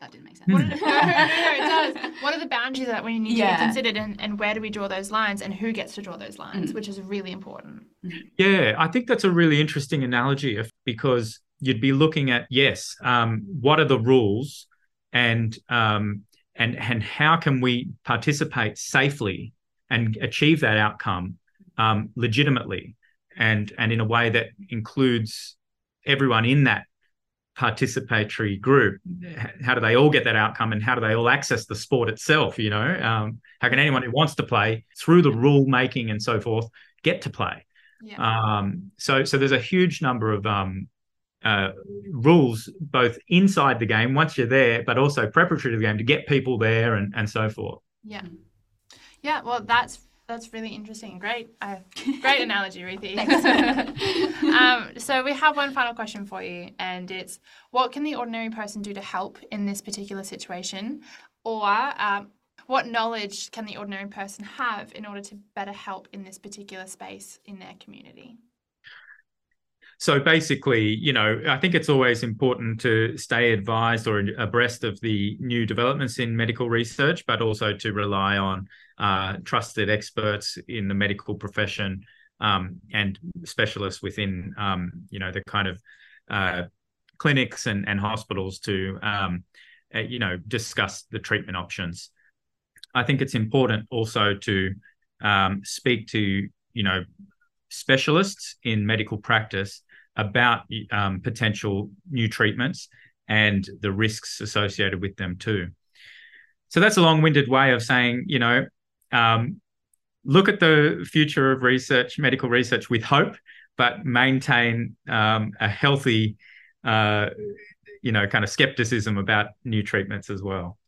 that 0.00 0.12
didn't 0.12 0.24
make 0.24 0.36
sense. 0.38 0.50
What 0.50 0.62
are 0.62 0.68
the, 0.68 0.76
no, 0.80 0.86
no, 0.86 0.96
no, 0.96 1.52
it 1.52 1.94
does. 2.02 2.22
What 2.22 2.34
are 2.34 2.40
the 2.40 2.46
boundaries 2.46 2.86
that 2.86 3.04
we 3.04 3.18
need 3.18 3.36
to 3.36 3.46
be 3.46 3.56
considered, 3.56 3.96
and, 3.98 4.18
and 4.18 4.38
where 4.38 4.54
do 4.54 4.62
we 4.62 4.70
draw 4.70 4.88
those 4.88 5.10
lines, 5.10 5.42
and 5.42 5.52
who 5.52 5.70
gets 5.72 5.94
to 5.96 6.02
draw 6.02 6.16
those 6.16 6.38
lines, 6.38 6.70
Mm. 6.72 6.74
which 6.74 6.88
is 6.88 7.00
really 7.02 7.32
important. 7.32 7.82
Yeah, 8.38 8.76
I 8.78 8.88
think 8.88 9.08
that's 9.08 9.24
a 9.24 9.30
really 9.30 9.60
interesting 9.60 10.02
analogy 10.02 10.56
if, 10.56 10.70
because 10.86 11.40
you'd 11.64 11.80
be 11.80 11.92
looking 11.92 12.30
at 12.30 12.46
yes, 12.50 12.94
um, 13.02 13.42
what 13.60 13.80
are 13.80 13.86
the 13.86 13.98
rules, 13.98 14.66
and 15.12 15.56
um, 15.70 16.22
and 16.54 16.76
and 16.76 17.02
how 17.02 17.36
can 17.36 17.60
we 17.62 17.90
participate 18.04 18.76
safely 18.76 19.54
and 19.88 20.16
achieve 20.18 20.60
that 20.60 20.76
outcome 20.76 21.38
um, 21.78 22.10
legitimately, 22.16 22.96
and 23.36 23.72
and 23.78 23.92
in 23.92 24.00
a 24.00 24.04
way 24.04 24.28
that 24.28 24.48
includes 24.68 25.56
everyone 26.04 26.44
in 26.44 26.64
that 26.64 26.84
participatory 27.58 28.60
group. 28.60 29.00
How 29.62 29.74
do 29.74 29.80
they 29.80 29.96
all 29.96 30.10
get 30.10 30.24
that 30.24 30.36
outcome, 30.36 30.72
and 30.72 30.82
how 30.82 30.94
do 30.94 31.00
they 31.00 31.14
all 31.14 31.30
access 31.30 31.64
the 31.64 31.74
sport 31.74 32.10
itself? 32.10 32.58
You 32.58 32.68
know, 32.68 33.00
um, 33.00 33.40
how 33.60 33.70
can 33.70 33.78
anyone 33.78 34.02
who 34.02 34.10
wants 34.10 34.34
to 34.34 34.42
play 34.42 34.84
through 34.98 35.22
the 35.22 35.32
rule 35.32 35.66
making 35.66 36.10
and 36.10 36.22
so 36.22 36.42
forth 36.42 36.68
get 37.02 37.22
to 37.22 37.30
play? 37.30 37.64
Yeah. 38.02 38.18
Um, 38.18 38.90
so 38.98 39.24
so 39.24 39.38
there's 39.38 39.52
a 39.52 39.58
huge 39.58 40.02
number 40.02 40.30
of 40.30 40.44
um, 40.44 40.88
uh, 41.44 41.70
rules 42.10 42.70
both 42.80 43.18
inside 43.28 43.78
the 43.78 43.86
game 43.86 44.14
once 44.14 44.38
you're 44.38 44.46
there, 44.46 44.82
but 44.82 44.98
also 44.98 45.28
preparatory 45.28 45.72
to 45.72 45.78
the 45.78 45.84
game 45.84 45.98
to 45.98 46.04
get 46.04 46.26
people 46.26 46.58
there 46.58 46.94
and 46.94 47.12
and 47.16 47.28
so 47.28 47.48
forth. 47.48 47.80
Yeah. 48.02 48.22
Yeah. 49.22 49.42
Well, 49.42 49.62
that's 49.62 50.00
that's 50.26 50.52
really 50.52 50.70
interesting. 50.70 51.18
Great. 51.18 51.50
Uh, 51.60 51.76
great 52.22 52.40
analogy, 52.40 52.82
Ruthie. 52.82 53.18
um, 53.18 54.90
so 54.96 55.22
we 55.22 55.32
have 55.34 55.56
one 55.56 55.72
final 55.72 55.94
question 55.94 56.24
for 56.24 56.42
you, 56.42 56.70
and 56.78 57.10
it's: 57.10 57.40
What 57.70 57.92
can 57.92 58.02
the 58.02 58.14
ordinary 58.14 58.50
person 58.50 58.80
do 58.80 58.94
to 58.94 59.02
help 59.02 59.38
in 59.50 59.66
this 59.66 59.82
particular 59.82 60.24
situation, 60.24 61.02
or 61.44 61.66
um, 61.98 62.28
what 62.66 62.86
knowledge 62.86 63.50
can 63.50 63.66
the 63.66 63.76
ordinary 63.76 64.08
person 64.08 64.44
have 64.44 64.92
in 64.94 65.04
order 65.04 65.20
to 65.20 65.38
better 65.54 65.72
help 65.72 66.08
in 66.12 66.24
this 66.24 66.38
particular 66.38 66.86
space 66.86 67.38
in 67.44 67.58
their 67.58 67.74
community? 67.78 68.38
So 70.04 70.20
basically, 70.20 70.82
you 70.82 71.14
know, 71.14 71.40
I 71.48 71.56
think 71.56 71.74
it's 71.74 71.88
always 71.88 72.24
important 72.24 72.78
to 72.82 73.16
stay 73.16 73.54
advised 73.54 74.06
or 74.06 74.22
abreast 74.36 74.84
of 74.84 75.00
the 75.00 75.38
new 75.40 75.64
developments 75.64 76.18
in 76.18 76.36
medical 76.36 76.68
research, 76.68 77.24
but 77.24 77.40
also 77.40 77.72
to 77.78 77.92
rely 77.94 78.36
on 78.36 78.68
uh, 78.98 79.38
trusted 79.44 79.88
experts 79.88 80.58
in 80.68 80.88
the 80.88 80.94
medical 80.94 81.34
profession 81.36 82.04
um, 82.38 82.82
and 82.92 83.18
specialists 83.44 84.02
within, 84.02 84.52
um, 84.58 84.92
you 85.08 85.18
know, 85.18 85.32
the 85.32 85.42
kind 85.44 85.68
of 85.68 85.80
uh, 86.28 86.64
clinics 87.16 87.64
and, 87.64 87.88
and 87.88 87.98
hospitals 87.98 88.58
to, 88.58 88.98
um, 89.00 89.42
uh, 89.94 90.00
you 90.00 90.18
know, 90.18 90.36
discuss 90.46 91.04
the 91.12 91.18
treatment 91.18 91.56
options. 91.56 92.10
I 92.94 93.04
think 93.04 93.22
it's 93.22 93.34
important 93.34 93.86
also 93.90 94.34
to 94.34 94.74
um, 95.22 95.62
speak 95.64 96.08
to, 96.08 96.46
you 96.74 96.82
know, 96.82 97.04
specialists 97.70 98.56
in 98.64 98.84
medical 98.84 99.16
practice 99.16 99.80
about 100.16 100.62
um, 100.90 101.20
potential 101.20 101.90
new 102.10 102.28
treatments 102.28 102.88
and 103.28 103.68
the 103.80 103.90
risks 103.90 104.40
associated 104.40 105.00
with 105.00 105.16
them 105.16 105.36
too. 105.36 105.68
So 106.68 106.80
that's 106.80 106.96
a 106.96 107.02
long-winded 107.02 107.48
way 107.48 107.72
of 107.72 107.82
saying, 107.82 108.24
you 108.26 108.38
know, 108.38 108.66
um, 109.12 109.60
look 110.24 110.48
at 110.48 110.60
the 110.60 111.06
future 111.08 111.52
of 111.52 111.62
research, 111.62 112.18
medical 112.18 112.48
research, 112.48 112.90
with 112.90 113.02
hope, 113.02 113.36
but 113.76 114.04
maintain 114.04 114.96
um, 115.08 115.52
a 115.60 115.68
healthy, 115.68 116.36
uh, 116.84 117.30
you 118.02 118.12
know, 118.12 118.26
kind 118.26 118.44
of 118.44 118.50
skepticism 118.50 119.18
about 119.18 119.48
new 119.64 119.82
treatments 119.82 120.30
as 120.30 120.42
well. 120.42 120.78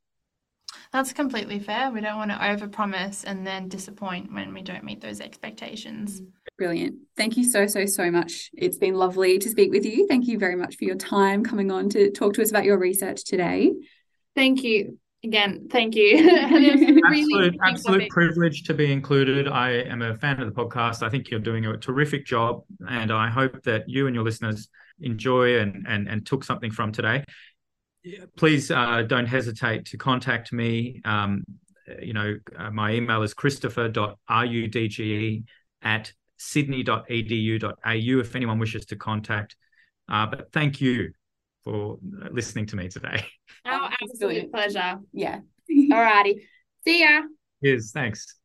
That's 0.93 1.13
completely 1.13 1.59
fair. 1.59 1.91
We 1.91 2.01
don't 2.01 2.17
want 2.17 2.31
to 2.31 2.37
overpromise 2.37 3.25
and 3.25 3.47
then 3.47 3.69
disappoint 3.69 4.33
when 4.33 4.53
we 4.55 4.63
don't 4.63 4.85
meet 4.85 5.01
those 5.01 5.21
expectations. 5.21 6.23
Brilliant. 6.59 6.97
Thank 7.17 7.37
you 7.37 7.45
so, 7.45 7.67
so, 7.67 7.85
so 7.85 8.11
much. 8.11 8.51
It's 8.57 8.79
been 8.79 8.95
lovely 8.95 9.39
to 9.39 9.49
speak 9.49 9.71
with 9.71 9.85
you. 9.85 10.07
Thank 10.07 10.27
you 10.27 10.39
very 10.39 10.57
much 10.57 10.77
for 10.77 10.85
your 10.85 10.97
time 10.97 11.45
coming 11.45 11.71
on 11.71 11.91
to 11.91 12.11
talk 12.11 12.35
to 12.35 12.43
us 12.43 12.51
about 12.51 12.65
your 12.65 12.79
research 12.79 13.25
today. 13.25 13.73
Thank 14.35 14.63
you 14.63 14.99
again. 15.23 15.69
Thank 15.71 15.95
you. 15.95 16.17
And 16.47 16.63
really 16.63 17.03
absolute, 17.05 17.57
absolute 17.63 18.11
privilege 18.11 18.65
to 18.65 18.75
be 18.75 18.91
included. 18.91 19.49
I 19.49 19.73
am 19.73 20.01
a 20.01 20.15
fan 20.15 20.41
of 20.41 20.53
the 20.53 20.63
podcast. 20.63 21.03
I 21.03 21.11
think 21.11 21.31
you're 21.31 21.41
doing 21.41 21.67
a 21.67 21.77
terrific 21.77 22.25
job, 22.25 22.63
and 22.89 23.13
I 23.13 23.29
hope 23.29 23.63
that 23.65 23.89
you 23.89 24.07
and 24.07 24.15
your 24.15 24.25
listeners 24.25 24.69
enjoy 25.01 25.59
and 25.59 25.85
and, 25.87 26.09
and 26.09 26.27
took 26.27 26.45
something 26.45 26.71
from 26.71 26.93
today. 26.93 27.25
Please 28.37 28.71
uh, 28.71 29.03
don't 29.03 29.27
hesitate 29.27 29.87
to 29.87 29.99
contact 29.99 30.53
me. 30.53 31.03
Um, 31.05 31.45
you 32.01 32.13
know, 32.13 32.37
uh, 32.57 32.71
my 32.71 32.93
email 32.93 33.23
is 33.23 33.35
christopher.rudge 33.35 35.43
at 35.83 36.13
sydney.edu.au 36.39 38.21
if 38.21 38.37
anyone 38.37 38.59
wishes 38.59 38.87
to 38.87 38.97
contact. 38.97 39.57
Uh, 40.09 40.27
but 40.27 40.53
thank 40.53 40.81
you 40.81 41.13
for 41.65 41.99
listening 42.31 42.67
to 42.67 42.77
me 42.77 42.89
today. 42.89 43.27
Our 43.65 43.91
It's 44.01 44.13
absolute 44.13 44.53
pleasure. 44.53 44.99
Yeah. 45.13 45.41
Alrighty. 45.71 46.43
See 46.85 47.01
ya. 47.01 47.23
Yes, 47.61 47.91
thanks. 47.91 48.36